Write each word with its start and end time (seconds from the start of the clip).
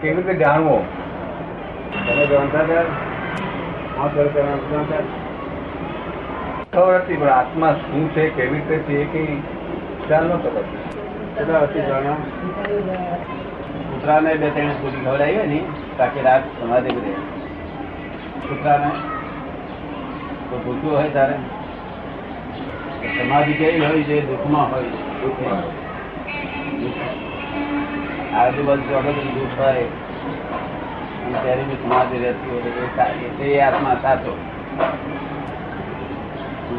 કેવી 0.00 0.14
રીતે 0.14 0.34
જાણવો? 0.34 0.84
ખબર 6.72 6.96
હતી, 6.96 7.16
પણ 7.16 7.28
આત્મા 7.28 7.72
શું 7.72 8.10
છે, 8.10 8.28
કેવી 8.28 8.48
રીતે 8.48 8.78
છે, 8.78 9.02
એ 9.02 9.04
કઈ 9.04 9.42
ખ્યાલ 10.08 10.24
નતો 10.24 10.64
કેટલા 11.38 11.58
બે 14.20 14.50
ત્રણ 14.50 14.68
પૂરી 14.68 15.04
ખવડાવી 15.04 15.36
ને 15.36 15.64
તાકી 15.98 16.20
રાત 16.20 16.42
સમાધિ 16.60 16.88
રહે. 16.88 17.14
કૂતરાને? 18.48 18.90
તો 20.50 20.58
ભૂખ્યું 20.58 20.96
હોય 20.96 21.08
તારે? 21.08 21.34
સમાધિ 23.18 23.52
કેવી 23.52 23.80
હોય 23.80 24.02
છે, 24.02 24.20
દુઃખમાં 24.20 24.72
હોય 24.72 24.82
દુઃખમાં. 24.82 27.31
આજુબાજુ 28.36 28.82
ચોગત 28.82 29.06
દુઃખ 29.06 29.60
હોય 29.60 29.84
અને 31.50 31.62
બી 31.62 31.74
સમાધિ 31.74 32.18
રહેતી 32.18 32.50
હોય 32.50 33.60
તો 33.62 33.76
આત્મા 33.76 33.94
સાચો. 34.02 34.32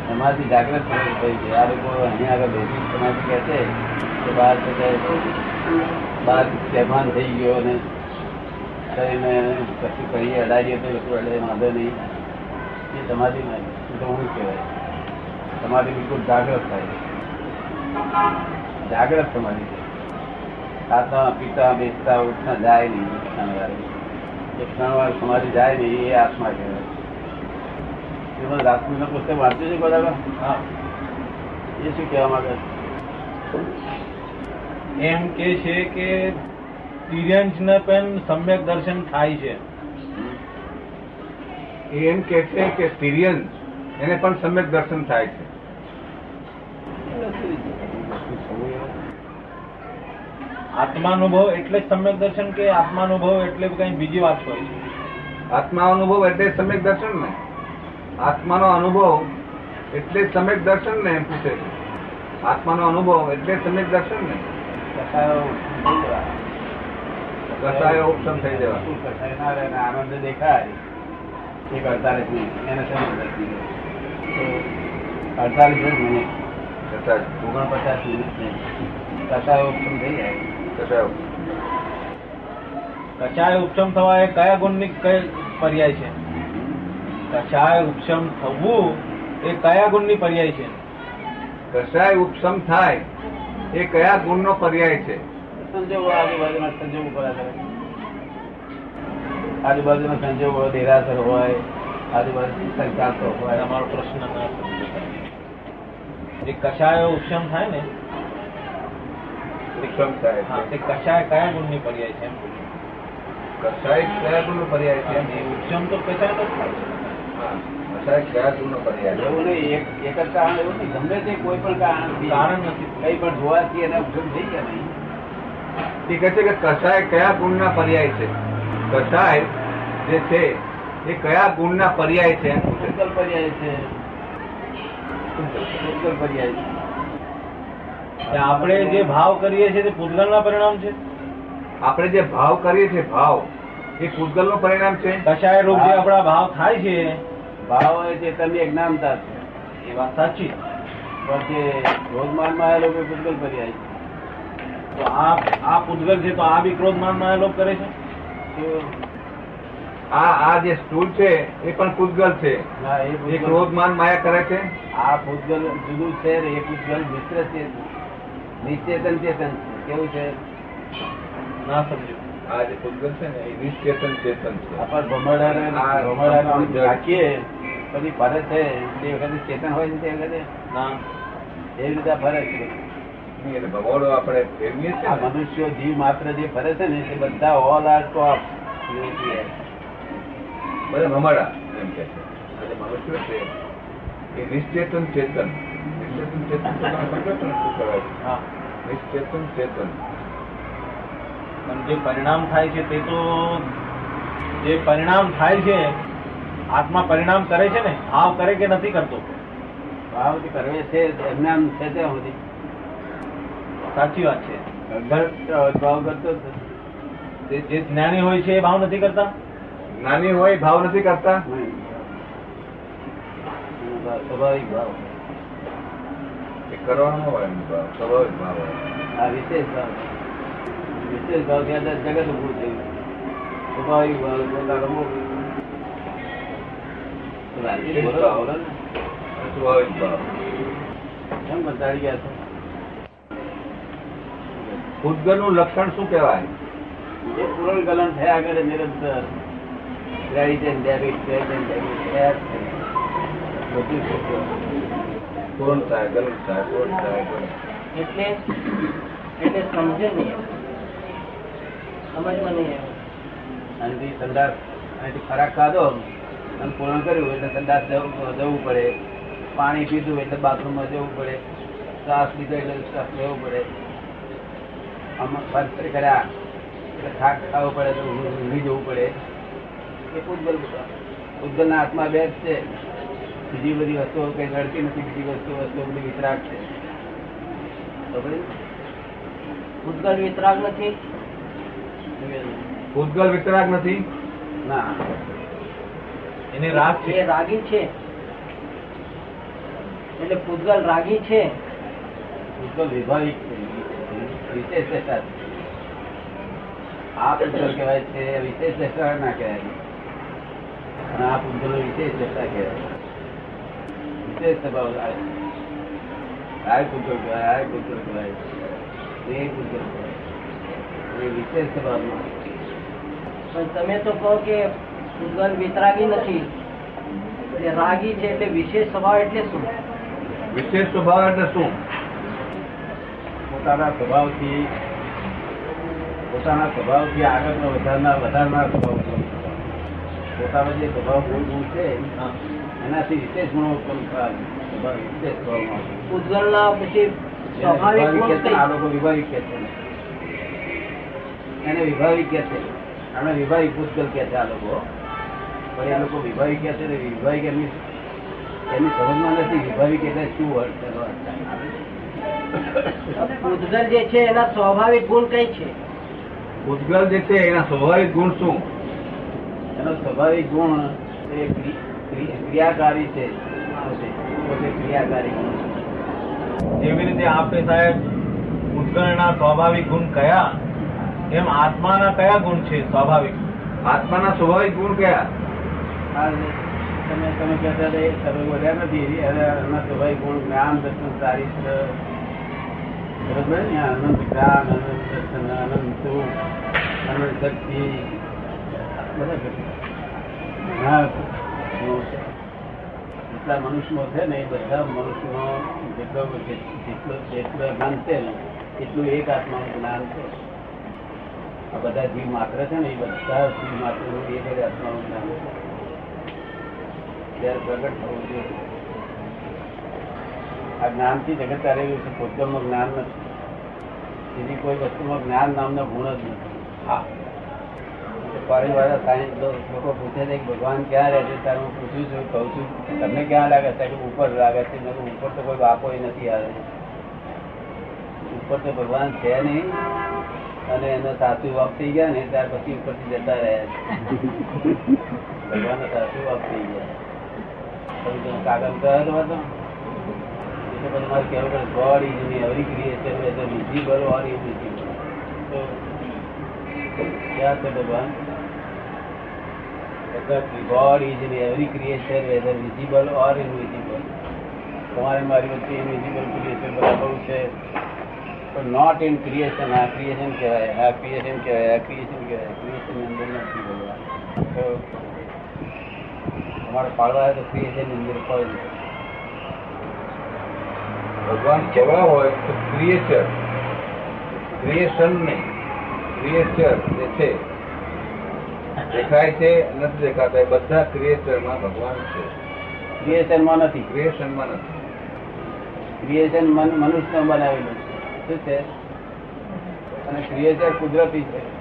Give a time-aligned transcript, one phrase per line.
[0.07, 1.55] સમાધિ જાગ્રત થઈ થઈ છે.
[1.55, 3.65] આ લોકો અહીંયા આગળ બેસી સમાધિ કહે છે
[4.25, 4.57] કે બહાર
[6.25, 7.75] બહાર બેભાન થઈ ગયો ને
[8.95, 11.93] શરીરને કશું કહીએ અડાડીએ તો એટલું અડે વાંધો નહીં.
[12.97, 13.39] એ સમાધિ
[13.99, 14.55] તો હું કહેવાય.
[15.63, 16.81] સમાધિ બિલકુલ જાગ્રત થાય.
[18.91, 19.82] જાગ્રત સમાધિ છે.
[20.93, 23.71] ખાતા પીતા બેસતા ઉઠતા જાય નહીં એક ક્ષણ વાર
[24.61, 26.85] એક ક્ષણ વાર સમાધિ જાય નહીં એ આત્મા કહેવાય.
[28.43, 30.13] એમાં રાજપૂતનું પુસ્તક વાંચ્યું છે બધા
[31.85, 32.53] એ શું કહેવા માંગે
[35.07, 36.07] એમ કે છે કે
[37.09, 39.55] તિર્યંશને પણ સમ્યક દર્શન થાય છે.
[41.93, 43.37] એ એમ કે છે કે તિર્યન
[44.01, 45.52] એને પણ સમ્યક દર્શન થાય છે.
[50.77, 54.93] આત્માનુભવ એટલે જ સમ્યક દર્શન કે આત્માનુભવ એટલે કઈ બીજી વાત હોય છે?
[55.51, 57.27] આત્મા અનુભવ એટલે સમ્યક દર્શન ને?
[58.21, 59.25] આત્માનો અનુભવ
[59.93, 62.43] એટલે જ સમ્યક દર્શન ને એમ પૂછે છે.
[62.43, 64.35] આત્માનો અનુભવ એટલે જ સમ્યક દર્શન ને?
[64.97, 65.41] કસાયો
[65.83, 66.23] થઈ જવા.
[67.61, 70.67] કસાયો ઉપશમ થઈ જવા કસાય આનંદ દેખાય.
[71.75, 72.69] એક અડતાલીસ મિનિટ.
[72.69, 73.19] એને સમજ
[75.39, 76.27] અડતાલીસ મિનિટ?
[76.93, 80.62] કસાય ઓગણપચાસ મિનિટ કસાયો ઉપશમ થઈ જાય.
[83.19, 86.09] કચાય ઉપશમ થવા એ કયા ગુણની કઈ પર્યાય છે?
[87.33, 88.93] કચાય ઉપશમ થવું
[89.43, 90.65] એ કયા ગુણની પર્યાય છે?
[91.73, 92.99] કચાય ઉપશમ થાય
[93.73, 95.19] એ કયા ગુણનો પર્યાય છે?
[95.73, 97.33] સંજોગો આજુબાજુના સંજોગ હોય
[99.65, 101.55] આજુબાજુના સંજોગો દેરાસર હોય
[102.15, 102.53] આજુબાજુ
[103.41, 104.47] હોય અમારો પ્રશ્ન ના
[106.45, 107.81] જે કશાયો ઉપશમ થાય ને
[109.87, 110.77] ઉપશમ થાય છે.
[110.77, 112.27] કશાય કયા ગુણની પર્યાય છે
[113.61, 115.17] કશાય કયા ગુણ નો પર્યાય છે?
[115.17, 117.03] અને તો કશાય તો થાય છે.
[117.39, 117.49] હા,
[117.99, 121.57] કસાય કયા ગુણનો પર્યાય એવું નહીં એક એક જ કારણ એવું નહીં ગમે તે કોઈ
[121.57, 122.85] પણ કારણ કારણ નથી.
[123.01, 125.03] કઈ પણ જોવાથી એને ઉપશમ થઈ ગયા નહીં.
[126.09, 128.27] એ કહે છે કે કશાય કયા ગુણના પર્યાય છે?
[128.91, 129.39] કસાય
[130.09, 130.73] જે છે
[131.09, 132.55] એ કયા ગુણના પર્યાય છે
[133.15, 134.03] પર્યાય છે.
[136.19, 136.72] પર્યાય છે.
[138.37, 140.93] આપણે જે ભાવ કરીએ છીએ તે પૂતગલના પરિણામ છે?
[141.81, 143.41] આપણે જે ભાવ કરીએ છીએ ભાવ
[144.01, 145.11] એ પૂતગલનું પરિણામ છે?
[145.25, 147.15] કશાય રૂપ જે આપણા ભાવ થાય છે?
[147.69, 149.91] ભાવ એ ચેતનની અજ્ઞાનતા છે.
[149.91, 150.53] એ વાત સાચી.
[151.27, 151.83] પણ જે
[152.13, 153.73] રોજમાનમાં એ લોકો પૂતગલ આવી
[154.97, 157.85] તો આ આ પૂતગલ છે તો આ બી ક્રોધમાનમાં લોક કરે છે?
[158.55, 158.81] તો
[160.11, 162.83] આ આ જે સ્ટૂલ છે એ પણ પૂતગલ છે.
[162.83, 164.59] ના એ એ ક્રોધમાન માયા કરે છે?
[164.97, 167.65] આ પૂતગલ જુદું છે ને એ પૂતગલ મિત્ર છે.
[168.65, 169.51] નિશ્ચેતન ચેતન
[169.87, 170.25] કેવું છે?
[171.67, 172.15] ના સમજો
[172.51, 174.79] આ જે પૂતગલ છે ને એ નિશ્ચેતન ચેતન છે.
[174.79, 176.79] આપણ ભમરડાને આ ભમરડાને આમ જળ.
[176.81, 177.39] રાખીએ
[177.93, 178.63] પછી ફરે છે
[179.01, 180.41] તે વખતે ચેતન હોય છે તે વખતે?
[180.73, 180.89] ના.
[181.79, 182.67] એવી રીતે ફરે છે.
[183.55, 187.87] એટલે ભગવાડો આપણે ફેરવીએ છીએ મનુષ્યો જીવ માત્ર જે ફરે છે ને તે બધા ઓલ
[187.87, 188.39] આર ટોપ
[190.91, 191.51] બધા ભમરડા
[191.81, 192.75] એમ કે છે.
[192.79, 193.37] મનુષ્યો છે
[194.41, 195.49] એ નિશ્ચેતન ચેતન.
[196.13, 196.73] નિશ્ચેતન
[199.11, 199.89] ચેતન ચેતન
[201.67, 203.19] પણ જે પરિણામ થાય છે તે તો
[204.65, 205.93] જે પરિણામ થાય છે
[206.69, 209.17] આત્મા પરિણામ કરે છે ને ભાવ કરે કે નથી કરતો?
[210.13, 212.33] ભાવ જે કરવે છે એમના છે ત્યાં સુધી.
[213.95, 214.57] સાચી વાત છે.
[215.81, 216.29] ભાવ કરતો
[217.49, 219.33] જ જ્ઞાની હોય છે એ ભાવ નથી કરતા?
[219.99, 221.37] જ્ઞાની હોય ભાવ નથી કરતા?
[221.37, 221.61] નહીં.
[221.61, 221.71] એનો
[224.05, 225.12] ભાવ સ્વાભાવિક ભાવ.
[226.85, 228.55] કરવાનો હોય ભાવ સ્વાભાવિક ભાવ
[229.19, 229.91] આ વિશેષ ભાવ.
[231.11, 232.77] વિશેષ ભાવ ત્યાં જગત ઉભું થયું.
[233.75, 234.37] સ્વાભાવિક ભાવ
[238.01, 238.63] પોતાનો ને.
[239.49, 240.17] સ્વાભાવિક ભાવ.
[241.47, 242.31] કેમ કંટાળી ગયા છો?
[245.01, 246.41] પૂતગલનું લક્ષણ શું કહેવાય?
[247.23, 249.21] જે પૂરણ ગલન થયા કરે નિરંતર
[250.31, 252.35] credit and debit credit and debit
[253.75, 255.22] બધું
[255.53, 255.65] શક્ય.
[255.65, 258.23] પૂર્ણ થાય ગલન થાય પૂર્ણ થાય એટલે
[259.45, 260.31] એટલે સમજે નહીં
[262.15, 263.79] સમજમાં નહીં આવ્યું.
[263.81, 264.51] અહીંથી સંદાસ
[265.01, 267.81] અહીંથી ખોરાક ખાધો અને પૂર્ણ કર્યું એટલે સંદાસ
[268.39, 268.93] જવું પડે.
[269.55, 271.35] પાણી પીધું એટલે બાથરૂમમાં જવું પડે.
[272.05, 273.61] શ્વાસ લીધો એટલે શ્વાસ લેવો પડે.
[275.19, 276.23] આમાં ખર્ચ કર્યા
[276.97, 279.01] એટલે થાક ખાવો પડે તો ઊંઘ- ઊંઘી જવું પડે.
[279.01, 280.57] એ પૂતગલ
[281.41, 282.92] પૂતગલના હાથમાં બે જ છે.
[283.53, 286.83] બીજી બધી વસ્તુઓ કઈ નડતી નથી બીજી વસ્તુ વસ્તુઓ બધી વિતરાગ છે.
[289.85, 290.97] ભૂતગલ વિતરાગ નથી?
[292.95, 294.03] ભૂતગલ વિતરાગ નથી?
[294.67, 294.83] ના.
[296.55, 297.25] એને રાગ છે.
[297.25, 297.81] રાગી છે.
[300.21, 301.47] એટલે પૂતગલ રાગી છે?
[302.57, 303.55] પૂતગલ વિભાવિક છે.
[304.53, 305.09] વિશેષ.
[307.17, 309.59] આ પૂતગલ કહેવાય છે વિશેષ ના કહેવાય.
[311.13, 312.92] અને આ ભૂતગલ વિશેષ કહેવાય.
[314.43, 315.33] વિશેષ સ્વભાવ આવે છે.
[316.67, 318.33] આ પૂતગલ કહેવાય આ પૂતગલ કહેવાય
[319.35, 322.23] એ પૂતગલ કહેવાય એ વિશેષ સ્વભાવમાં
[323.53, 324.57] પણ તમે તો કહો કે
[325.17, 326.43] પૂતગલ વિતરાગી નથી
[327.45, 329.63] એટલે રાગી છે એટલે વિશેષ સ્વભાવ એટલે શું
[330.55, 331.71] વિશેષ સ્વભાવ એટલે શું
[333.51, 334.61] પોતાના સ્વભાવથી
[336.31, 339.55] પોતાના સ્વભાવથી આગળનો વધારનાર વધારનાર સ્વભાવ ઉત્પન્ન થવાનો.
[340.37, 341.87] પોતાનો જે સ્વભાવ ગુણ ગુણ છે
[342.17, 342.31] હા.
[342.85, 344.29] એનાથી વિશેષ ગુણો ઉત્પન્ન થવા
[344.67, 345.93] સ્વભાવ વિશેષ સ્વભાવમાં આવે.
[346.09, 347.07] પૂતગલ ના પછી
[347.55, 348.55] સ્વાભાવિક ગુણ આ કઈ?
[348.71, 349.55] લોકો વિભાવિક કહે છે
[351.67, 352.57] એને વિભાવિક કહે છે
[353.15, 354.75] આને વિભાવિક પૂતગલ કહે છે આ લોકો
[355.75, 357.71] પણ એ લોકો વિભાવિક કહે છે વિભાવિક એમની
[358.73, 360.83] એમની સમજમાં નથી વિભાવિક એટલે શું અર્થ?
[363.41, 365.67] પૂતગલ જે છે એના સ્વાભાવિક ગુણ કઈ છે
[366.65, 368.57] ભૂતગલ જે છે એના સ્વાભાવિક ગુણ શું
[369.79, 370.73] એનો સ્વાભાવિક ગુણ
[371.33, 371.47] એ
[372.09, 373.27] ક્રિયાકારી છે.
[373.27, 374.07] પોતે
[374.47, 375.35] પોતે ક્રિયાકારી.
[376.81, 377.95] જેવી રીતે આપે સાહેબ
[378.79, 380.51] ઉદ્ગણના સ્વાભાવિક ગુણ કયા?
[381.31, 383.33] એમ આત્માના કયા ગુણ છે સ્વાભાવિક?
[383.85, 385.25] આત્માના સ્વાભાવિક ગુણ કયા?
[387.09, 389.05] તમે તમે કહેતા હતા એ તમે બોલ્યા નથી.
[389.05, 391.87] હવે એના સ્વાભાવિક ગુણ જ્ઞાન દર્શન ચારિત્ર.
[393.27, 393.77] બરોબર ને?
[393.83, 396.31] અનંત જ્ઞાન અનંત દર્શન અનંત સુખ
[397.09, 397.83] અનંત શક્તિ.
[399.17, 401.07] બધા
[401.87, 405.61] જેટલા મનુષ્યો છે ને એ બધા મનુષ્યનો
[405.97, 408.33] જેટલો જેટલો જેટલો જ્ઞાન છે ને,
[408.79, 410.43] એટલું એક આત્માનું જ્ઞાન છે.
[411.75, 415.73] આ બધા જીવ માત્ર છે ને, એ બધા જીવ માત્ર એક જ આત્માનું જ્ઞાન છે.
[417.41, 418.43] ત્યારે પ્રગટ થવું જોઈએ.
[420.81, 423.23] આ જ્ઞાનથી જગત ચાલેલું છે પોતાનું જ્ઞાન નથી.
[424.37, 426.87] બીજી કોઈ વસ્તુમાં જ્ઞાન નામનો ગુણ જ નથી.
[426.87, 427.03] હા.
[428.47, 431.43] ફોરેન વાળા સાયન્સ લોકો પૂછે છે કે ભગવાન ક્યાં રહે છે?
[431.43, 433.71] ત્યારે હું પૂછું છું, કહું છું તમને ક્યાં લાગે?
[433.71, 434.77] છે કે ઉપર લાગે છે.
[435.15, 436.49] ઉપર તો કોઈ બાપો નથી આવે.
[438.37, 439.71] ઉપર તો ભગવાન છે નહીં.
[440.73, 443.79] અને એનો સાસુ વાપ થઈ ગયા ને, ત્યાર પછી ઉપરથી જતા રહ્યા છે.
[445.49, 447.01] ભગવાનના સાસુ વાપ થઈ ગયા.
[448.45, 449.37] કાગળ કયો હતો
[450.75, 454.87] એટલે પછી મારે કહેવું પડે God is in every creation whether visible or invisible
[455.51, 455.59] તો
[457.37, 458.32] ક્યાં છે ભગવાન?
[460.13, 464.01] God is in every creation whether visible or invisible
[464.95, 467.47] તમારે મારી વચ્ચે ઇનવિઝિબલ ક્રિએશન બરાબર છે?
[468.55, 471.79] પણ નોટ ઇન ક્રિએશન આ ક્રિએશન કહેવાય, આ કહેવાય આ કહેવાય.
[471.79, 473.99] ક્રિએશન અંદર નથી ભગવાન.
[476.69, 478.83] તમારે પાડવા તો ક્રિએશન અંદર પડે
[481.29, 483.23] ભગવાન કેવા હોય તો ક્રિએચર
[484.61, 485.41] ક્રિએશન નહીં.
[486.21, 487.52] ક્રિએચર જે છે
[488.95, 492.27] દેખાય છે નથી દેખાતા બધા ક્રિએચરમાં ભગવાન છે.
[493.05, 493.79] ક્રિએશનમાં નથી.
[493.79, 494.73] ક્રિએશનમાં નથી.
[496.07, 497.73] ક્રિએશન મનુષ્ય બનાવેલું
[498.27, 498.59] શું છે?
[500.07, 501.53] અને ક્રિએચર કુદરતી છે.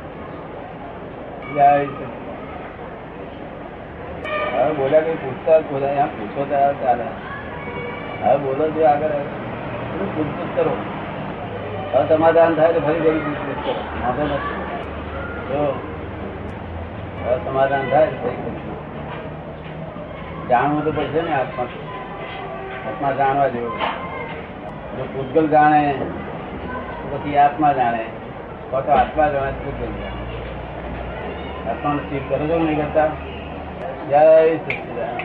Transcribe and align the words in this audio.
હવે 4.59 4.73
બોલ્યા 4.73 5.01
કઈ 5.01 5.15
પૂછતા 5.15 5.61
બોલા 5.61 5.87
બોલ્યા 5.89 6.07
પૂછો 6.07 6.45
તો 6.45 6.85
ચાલે. 6.85 7.05
હવે 8.25 8.37
બોલો 8.39 8.71
જો 8.71 8.85
આગળ. 8.85 9.09
પૂછપૂછ 10.17 10.57
કરો? 10.57 10.77
હવે 11.95 12.09
સમાધાન 12.09 12.55
થાય 12.55 12.73
તો 12.73 12.81
ફરી 12.81 13.01
ફરી 13.01 13.19
પૂછપૂછ 13.19 13.65
કરો. 13.65 13.75
વાંધો 13.75 14.23
નથી. 14.23 14.55
જો 15.49 15.92
સમાધાન 17.23 17.91
થાય 17.91 18.09
જાણવું 20.49 20.85
તો 20.85 20.93
પડશે 20.93 21.23
ને 21.23 21.35
આત્મા. 21.35 21.65
આત્મા 22.87 23.13
જાણવા 23.13 23.49
જેવું. 23.49 23.79
જો 24.97 25.05
પૂતગલ 25.05 25.49
જાણે 25.49 25.95
પછી 27.13 27.37
આત્મા 27.37 27.73
જાણે. 27.73 28.05
તો 28.71 28.77
આત્મા 28.77 29.29
જાણે 29.29 29.51
પૂતગલ 29.51 29.87
જાણે. 29.87 30.23
આત્માનો 31.71 31.99
સ્થિર 31.99 32.23
કરો 32.29 32.49
છો 32.49 32.59
નહીં 32.59 32.77
કરતા? 32.77 33.07
જય 34.09 34.57
સચિદાનંદ 34.57 35.21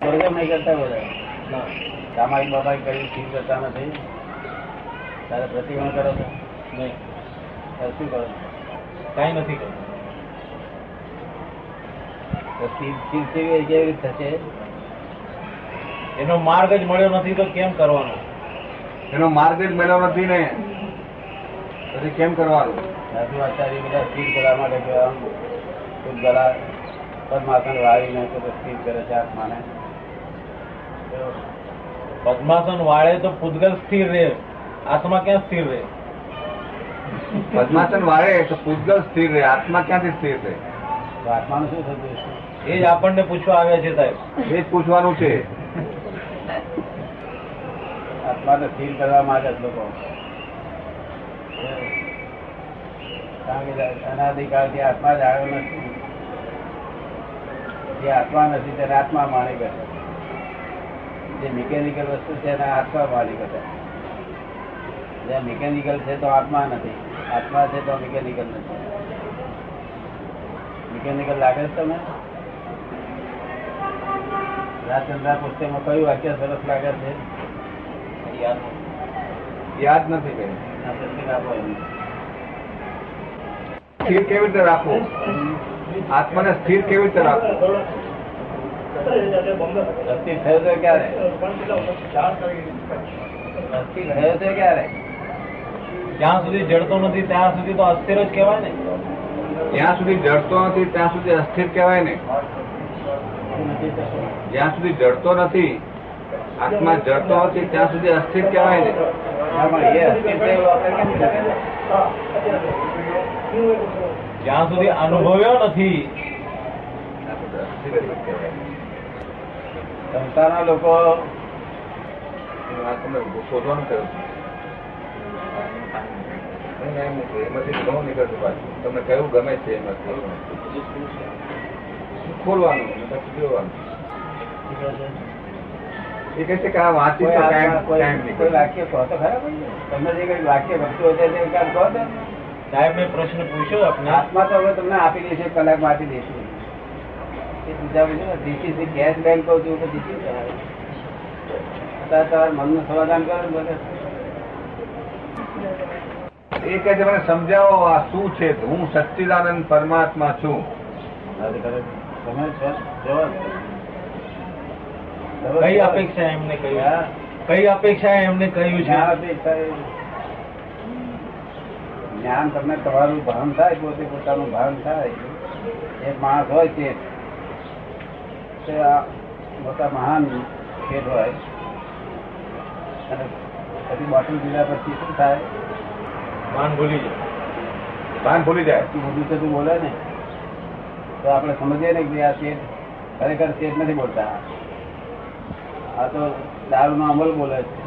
કરો 0.00 0.18
છો 0.20 0.34
નહીં 0.36 0.48
કરતા 0.48 0.74
બધા? 0.74 1.00
સામાયિક 2.16 2.50
બાબા 2.50 2.74
કરી 2.74 3.06
સ્થિર 3.06 3.24
કરતા 3.32 3.56
નથી. 3.56 3.92
તારે 5.30 5.46
પ્રતિક્રમણ 5.46 5.88
કરો 5.88 6.12
છો? 6.12 6.24
નહીં. 6.78 6.92
શું 7.98 8.10
કરો 8.10 8.24
છો? 8.24 8.34
કઈ 9.16 9.32
નથી 9.32 9.54
કરતું. 9.54 9.87
કેવી 12.58 13.24
કેવી 13.64 13.84
રીતે 13.86 14.08
થશે? 14.08 14.30
એનો 16.22 16.36
માર્ગ 16.38 16.72
જ 16.72 16.84
મળ્યો 16.84 17.10
નથી 17.10 17.34
તો 17.34 17.44
કેમ 17.44 17.72
કરવાનો? 17.72 18.16
એનો 19.12 19.28
માર્ગ 19.28 19.62
જ 19.62 19.72
મળ્યો 19.72 20.00
નથી 20.00 20.26
ને 20.26 20.40
પછી 21.92 22.10
કેમ 22.10 22.34
કરવાનું? 22.34 22.78
સાધુ 23.12 23.42
આચાર્ય 23.42 23.80
બધા 23.80 24.02
સ્થિર 24.02 24.26
કરવા 24.34 24.56
માટે 24.56 24.78
ખુદ 26.04 26.16
ગળા 26.22 26.54
પદ્માસન 27.30 27.78
વાળીને 27.82 28.24
તો 28.24 28.38
સ્થિર 28.48 28.76
કરે 28.84 29.02
છે 29.02 29.14
આત્માને. 29.14 29.58
પદ્માસન 32.24 32.82
વાળે 32.84 33.18
તો 33.18 33.30
પૂતગલ 33.40 33.74
સ્થિર 33.74 34.06
રહે. 34.12 34.30
આત્મા 34.86 35.20
ક્યાં 35.20 35.38
સ્થિર 35.38 35.64
રહે? 35.68 35.82
પદ્માસન 37.54 38.04
વાળે 38.04 38.42
તો 38.42 38.54
પૂતગલ 38.64 39.00
સ્થિર 39.00 39.32
રહે. 39.32 39.42
આત્મા 39.42 39.80
ક્યાંથી 39.80 40.10
સ્થિર 40.10 40.36
રહે? 40.44 40.54
આત્માનું 41.30 41.70
શું 41.70 41.86
થતું? 41.86 42.37
એ 42.68 42.78
જ 42.78 42.84
આપણને 42.84 43.22
પૂછવા 43.22 43.54
આવ્યા 43.54 43.76
છે 43.76 43.96
સાહેબ. 43.96 44.40
એ 44.52 44.60
જ 44.60 44.64
પૂછવાનું 44.70 45.16
છે. 45.16 45.32
આત્માને 48.28 48.66
સ્થિર 48.66 48.94
કરવા 48.98 49.22
માટે 49.22 49.52
જ 49.52 49.60
લોકો. 49.62 49.92
કારણ 53.46 54.80
આત્મા 54.80 55.14
જ 55.14 55.20
આવ્યો 55.20 55.56
નથી. 55.56 55.90
જે 58.02 58.10
આત્મા 58.10 58.46
નથી 58.46 58.70
તેને 58.70 58.94
આત્મા 58.94 59.26
માની 59.26 59.56
કરે 59.56 59.70
જે 61.40 61.48
મિકેનિકલ 61.48 62.02
વસ્તુ 62.02 62.34
છે 62.34 62.48
એને 62.48 62.64
આત્મા 62.64 63.08
માની 63.12 63.36
કરે 63.36 63.60
જે 65.28 65.38
મિકેનિકલ 65.38 65.98
છે 65.98 66.20
તો 66.20 66.26
આત્મા 66.26 66.66
નથી. 66.66 66.94
આત્મા 67.32 67.66
છે 67.66 67.86
તો 67.86 67.96
મિકેનિકલ 67.96 68.42
નથી. 68.42 68.78
મિકેનિકલ 70.94 71.38
લાગે 71.38 71.62
છે 71.62 71.76
તમે 71.76 71.94
રાજચંદ્રા 74.88 75.34
પુસ્તકમાં 75.34 75.84
કયું 75.84 76.06
વાક્ય 76.06 76.32
સરસ 76.32 76.62
લાગે 76.68 76.92
છે? 76.92 77.12
યાદ 79.82 80.10
નથી. 80.10 80.46
સ્થિર 84.00 84.22
કેવી 84.22 84.46
રીતે 84.46 84.64
રાખવું? 84.64 85.02
આત્માને 86.12 86.52
સ્થિર 86.52 86.80
કેવી 86.82 87.02
રીતે 87.02 87.22
રાખવું? 87.22 87.76
અસ્થિર 90.10 90.38
થયો 90.44 90.58
તો 90.58 90.74
ક્યારે? 90.80 91.08
અસ્થિર 93.72 94.06
થયો 94.14 94.36
તો 94.36 94.54
ક્યારે? 94.54 94.84
જ્યાં 96.18 96.44
સુધી 96.44 96.64
જડતો 96.64 96.98
નથી 96.98 97.22
ત્યાં 97.22 97.50
સુધી 97.54 97.74
તો 97.74 97.82
અસ્થિર 97.82 98.18
જ 98.24 98.34
કહેવાય 98.34 98.60
ને. 98.60 98.70
જ્યાં 99.72 99.98
સુધી 99.98 100.16
જડતો 100.16 100.56
નથી 100.66 100.84
ત્યાં 100.84 101.08
સુધી 101.08 101.30
અસ્થિર 101.30 101.68
કહેવાય 101.74 102.00
ને. 102.00 102.14
જ્યાં 104.52 104.70
સુધી 104.70 104.92
જડતો 104.92 105.34
નથી 105.34 105.80
આત્મા 106.60 106.94
જડતો 106.94 107.34
નથી 107.44 107.66
ત્યાં 107.66 107.92
સુધી 107.92 108.08
અસ્થિર 108.08 108.44
કહેવાય 108.50 108.80
ને? 108.80 108.92
જ્યાં 114.44 114.68
સુધી 114.68 114.88
અનુભવ્યો 114.88 115.54
નથી. 115.58 115.98
સંસ્થાના 120.12 120.62
લોકો 120.62 120.92
શોધવાનું 123.50 123.86
મૂકો. 127.14 127.36
એમાંથી 127.46 127.72
ઘણું 127.86 128.04
નીકળશે 128.06 128.36
પાછું 128.42 128.82
તમને 128.82 129.00
કયું 129.00 129.30
ગમે 129.30 129.54
છે 129.56 129.72
એમાંથી 129.76 130.20
ખોલવાનું 132.44 133.10
પછી 133.10 133.40
જોવાનું. 133.40 133.88
એ 136.36 136.44
કહે 136.44 136.56
છે 136.56 136.68
કે 136.68 136.78
આ 136.78 136.90
વાંચી 136.90 137.24
તો 137.24 137.30
આત્મા- 137.30 137.50
ટાઈમ 137.50 137.86
કોઈ- 137.86 138.32
કોઈ 138.38 138.50
વાક્ય 138.50 138.84
કહો 138.84 139.04
તો 139.04 139.16
ખરા 139.16 139.40
તમને 139.90 140.14
જે 140.14 140.34
કઈ 140.34 140.44
વાક્ય 140.44 140.78
ગમતું 140.78 141.06
હોય 141.06 141.28
તે 141.28 141.28
કાંઈ 141.28 141.70
કહો 141.72 141.84
તો. 141.84 141.98
સાહેબ 142.70 142.96
મેં 142.96 143.12
પ્રશ્ન 143.12 143.42
પૂછ્યો 143.42 143.84
આપને. 143.84 144.10
આત્મા 144.10 144.44
તો 144.44 144.54
હવે 144.54 144.72
તમને 144.74 144.94
આપી 144.94 145.20
દઈશું 145.20 145.54
કલાક 145.54 145.84
આપી 145.84 146.04
દઈશું. 146.04 146.48
એ 147.68 147.72
બીજા 147.72 148.04
બધું 148.04 148.44
ડીસીસી 148.44 148.84
ગેસ 148.84 149.16
બેંક 149.16 149.46
કહું 149.46 149.66
છું 149.66 149.80
કે 149.80 149.86
ડીસી 149.86 150.14
અત્યારે 152.04 152.24
તમારા 152.24 152.50
મનનું 152.52 152.88
સમાધાન 152.88 153.22
કરો 153.22 153.60
ને 153.60 153.70
એ 156.66 156.78
કહે 156.78 156.94
છે 156.94 157.04
મને 157.04 157.26
સમજાવો 157.26 157.76
આ 157.84 157.98
શું 157.98 158.34
છે? 158.34 158.66
હું 158.66 158.92
સચ્ચિદાનંદ 158.92 159.64
પરમાત્મા 159.68 160.34
છું. 160.44 160.64
તમે 162.28 162.52
કઈ 165.60 165.78
અપેક્ષા 165.78 166.22
એમને 166.22 166.56
કહ્યું? 166.56 167.04
કઈ 167.46 167.66
અપેક્ષા 167.66 168.08
એમને 168.08 168.46
કહ્યું 168.46 168.82
છે? 168.82 169.14
જ્ઞાન 172.20 172.48
તમને 172.48 172.76
તમારું 172.76 173.24
ભાન 173.24 173.52
થાય 173.52 173.74
પોતે 173.74 174.04
પોતાનું 174.04 174.52
ભાન 174.52 174.76
થાય. 174.84 175.10
એક 176.06 176.22
માણસ 176.22 176.50
હોય 176.50 176.68
આ 178.80 179.02
મોટા 179.62 179.90
મહાન 179.92 180.42
ખેડ 180.90 181.08
હોય 181.08 181.32
અને 183.10 183.24
પછી 183.88 184.04
બોટલ 184.04 184.38
પીધા 184.38 184.64
પછી 184.64 184.92
શું 184.92 185.16
થાય? 185.16 185.36
માન 186.54 186.76
ભૂલી 186.76 186.98
જાય. 186.98 187.12
ભાન 188.24 188.42
ભૂલી 188.42 188.64
જાય. 188.64 188.82
બધું 188.82 189.14
બધું 189.14 189.40
તું 189.40 189.52
બોલે 189.52 189.78
ને. 189.78 189.90
તો 191.22 191.28
આપણે 191.28 191.54
સમજીએ 191.54 191.92
ને 191.92 192.02
કે 192.02 192.22
આ 192.22 192.32
શેઠ 192.32 192.56
ખરેખર 193.20 193.50
શેઠ 193.50 193.78
નથી 193.78 193.94
બોલતા. 193.94 194.26
આ 195.98 196.06
તો 196.06 196.34
દારૂનો 196.70 197.10
અમલ 197.10 197.32
બોલે 197.32 197.62
છે. 197.62 197.78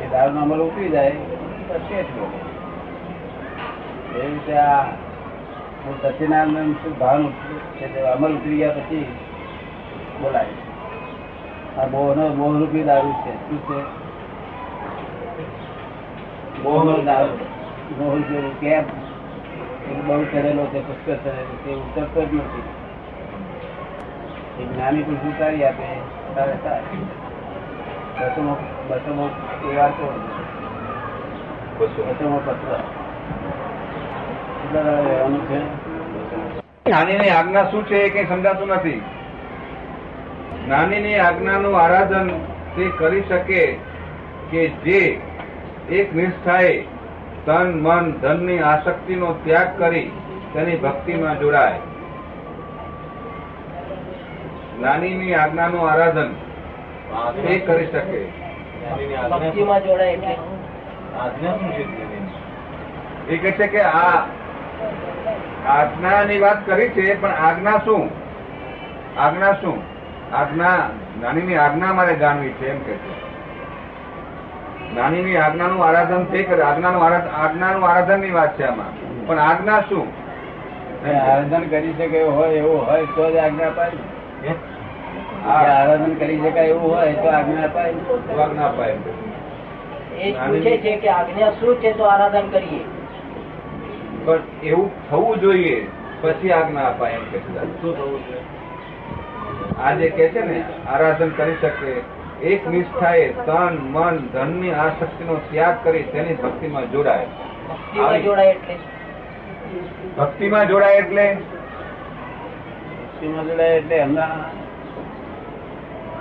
એ 0.00 0.08
દારૂનો 0.08 0.40
અમલ 0.40 0.60
ઉતરી 0.60 0.88
જાય 0.88 1.10
શેઠ 1.88 2.06
બોલે. 2.06 2.38
એ 4.18 4.30
રીતે 4.30 4.56
આ 4.56 4.82
હું 5.86 6.02
સચિનાનંદ 6.02 6.76
શું 6.76 6.98
ભાન 6.98 7.28
અમલ 8.16 8.36
ઉતરી 8.36 8.56
ગયા 8.56 8.70
પછી 8.70 9.06
બોલાય. 10.22 10.46
આ 11.78 11.86
મોહનો 11.86 12.34
મોહરૂપી 12.34 12.82
દારૂ 12.82 13.12
છે. 13.12 13.34
શું 13.34 13.58
છે? 13.62 13.82
બોહનો 16.62 17.02
દારૂ. 17.02 17.36
જેવું 18.20 18.60
કેમ? 18.60 18.82
એ 18.82 18.99
બહુ 20.06 20.24
ચડેલો 20.24 20.64
છે 20.66 20.80
પુષ્કર 20.80 21.16
ચડેલો 21.16 21.54
તે 21.64 21.70
ઉતરતો 21.74 22.20
જ 22.22 22.32
નથી. 22.34 22.66
જ્ઞાની 24.66 25.02
પુરુષ 25.02 25.24
ઉતારી 25.30 25.64
આપે, 25.64 25.86
તારે 26.34 26.54
આજ્ઞા 37.30 37.70
શું 37.70 37.82
છે 37.86 37.96
એ 37.96 38.10
કઈ 38.10 38.26
સમજાતું 38.26 38.68
નથી. 38.68 39.02
જ્ઞાનીની 40.64 41.18
આજ્ઞાનું 41.18 41.74
આરાધન 41.80 42.28
તે 42.76 42.84
કરી 42.98 43.24
શકે 43.28 43.62
કે 44.50 44.62
જે 44.68 45.00
એક 45.90 46.14
નિષ્ઠાએ 46.14 46.74
તન 47.46 47.68
મન 47.82 48.12
ધનની 48.22 48.58
આસક્તિનો 48.58 49.32
ત્યાગ 49.44 49.78
કરી 49.78 50.12
તેની 50.52 50.76
ભક્તિમાં 50.76 51.40
જોડાય. 51.40 51.80
જ્ઞાનીની 54.78 55.34
આજ્ઞાનું 55.34 55.90
આરાધન 55.90 56.34
તે 57.42 57.58
કરી 57.60 57.86
શકે. 57.86 58.20
ભક્તિમાં 59.30 59.82
જોડાય 59.84 60.12
એટલે. 60.12 60.36
આજ્ઞા 61.20 61.58
શું 61.58 61.70
છે 61.72 61.88
એ 63.28 63.38
કહે 63.38 63.52
છે 63.52 63.66
કે 63.66 63.82
આ 63.82 64.26
આજ્ઞાની 65.66 66.40
વાત 66.40 66.66
કરી 66.66 66.88
છે 66.88 67.14
પણ 67.14 67.30
આજ્ઞા 67.30 67.78
શું? 67.84 68.10
આજ્ઞા 69.18 69.54
શું? 69.54 69.82
આજ્ઞા 70.32 70.78
જ્ઞાનીની 71.16 71.56
આજ્ઞા 71.56 71.92
મારે 71.92 72.16
જાણવી 72.16 72.54
છે 72.60 72.70
એમ 72.70 72.78
કે 72.78 72.92
છે. 72.92 73.29
જ્ઞાનીની 74.90 75.36
આજ્ઞાનું 75.36 75.84
આરાધન 75.86 76.24
તે 76.24 76.42
કરે. 76.42 76.62
આજ્ઞાનું 76.62 77.88
આરાધનની 77.88 78.30
વાત 78.30 78.58
છે 78.58 78.64
આમાં. 78.64 78.92
પણ 79.26 79.38
આજ્ઞા 79.38 79.80
શું? 79.80 80.08
આરાધન 81.06 81.64
કરી 81.68 81.94
શકે 81.98 82.22
હોય 82.22 82.50
એવું 82.54 82.86
હોય 82.86 83.06
તો 83.16 83.30
જ 83.30 83.36
આજ્ઞા 83.36 83.66
અપાય. 83.66 83.90
આરાધન 85.48 86.14
કરી 86.14 86.38
શકાય 86.38 86.66
એવું 86.66 86.96
હોય 86.96 87.12
તો 87.14 87.28
આજ્ઞા 87.28 87.64
અપાય. 87.64 87.92
ને. 87.92 88.42
આજ્ઞા 88.42 88.68
અપાય. 88.68 88.94
એ 90.20 90.32
પૂછે 90.32 90.76
છે 90.76 90.96
કે 90.96 91.08
આજ્ઞા 91.08 91.50
શું 91.50 91.74
છે 91.76 91.92
તો 91.92 92.04
આરાધન 92.04 92.46
કરીએ? 92.50 92.84
પણ 94.24 94.40
એવું 94.62 94.88
થવું 95.10 95.40
જોઈએ 95.40 95.76
પછી 96.20 96.52
આજ્ઞા 96.52 96.88
અપાય 96.88 97.12
એમ 97.14 97.24
કે 97.32 97.38
શું 97.82 97.92
થવું 97.96 98.20
છે 98.22 98.38
આજે 99.80 100.08
કે 100.10 100.28
છે 100.28 100.40
ને 100.40 100.64
આરાધન 100.88 101.30
કરી 101.36 101.56
શકે. 101.60 101.92
એક 102.42 102.68
નિષ્ઠાએ 102.68 103.28
તન 103.28 103.74
મન 103.92 104.16
ધનની 104.16 104.70
આસક્તિનો 104.70 105.34
ત્યાગ 105.34 105.76
કરી 105.84 106.02
તેની 106.02 106.34
ભક્તિમાં 106.34 106.92
જોડાય. 106.92 107.26
જોડાય 108.22 108.46
એટલે? 108.46 108.76
ભક્તિમાં 110.18 110.68
જોડાય 110.68 110.94
એટલે? 110.94 111.36
ભક્તિમાં 112.94 113.46
જોડાય 113.46 113.68
એટલે 113.68 113.96
એમના 113.96 114.36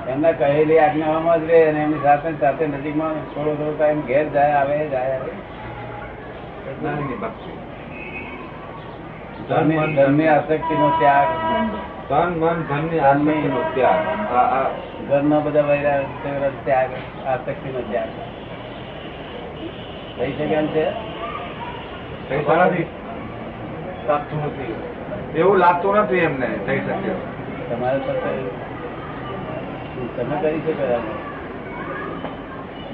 એમના 0.07 0.31
કહેલી 0.31 0.79
આજ્ઞાઓમાં 0.79 1.41
જ 1.41 1.51
રહે 1.51 1.69
અને 1.69 1.83
એમની 1.83 1.99
સાથે 2.03 2.29
ને 2.29 2.37
સાથે 2.39 2.67
નજીકમાં 2.67 3.15
થોડો 3.35 3.55
થોડો 3.55 3.71
ટાઈમ 3.71 4.01
ઘેર 4.01 4.29
જાય 4.29 4.53
આવે 4.53 4.89
જાય 4.89 5.13
આવે. 5.13 5.31
ધર્મની 9.95 10.27
આસક્તિનો 10.27 10.89
ત્યાગ. 10.99 11.27
તન 12.09 12.29
મન 12.39 12.63
ધનની 12.63 12.99
આસક્તિનો 12.99 13.61
ત્યાગ. 13.73 14.67
ઘરના 15.09 15.39
બધા 15.39 15.61
વૈરા 15.61 16.01
ત્યાગ 16.63 16.89
આસક્તિનો 17.27 17.79
ત્યાગ 17.79 18.07
થઈ 20.19 20.31
શકે 20.31 20.53
એમ 20.53 20.67
છે? 20.67 20.89
નથી. 24.45 24.75
એવું 25.35 25.57
લાગતું 25.57 25.95
નથી 25.95 26.17
એમને 26.17 26.49
થઈ 26.65 26.79
શકે. 26.79 27.11
તમારે 27.69 27.99
તમે 30.17 30.41
કરી 30.41 30.59
શકો. 30.59 31.13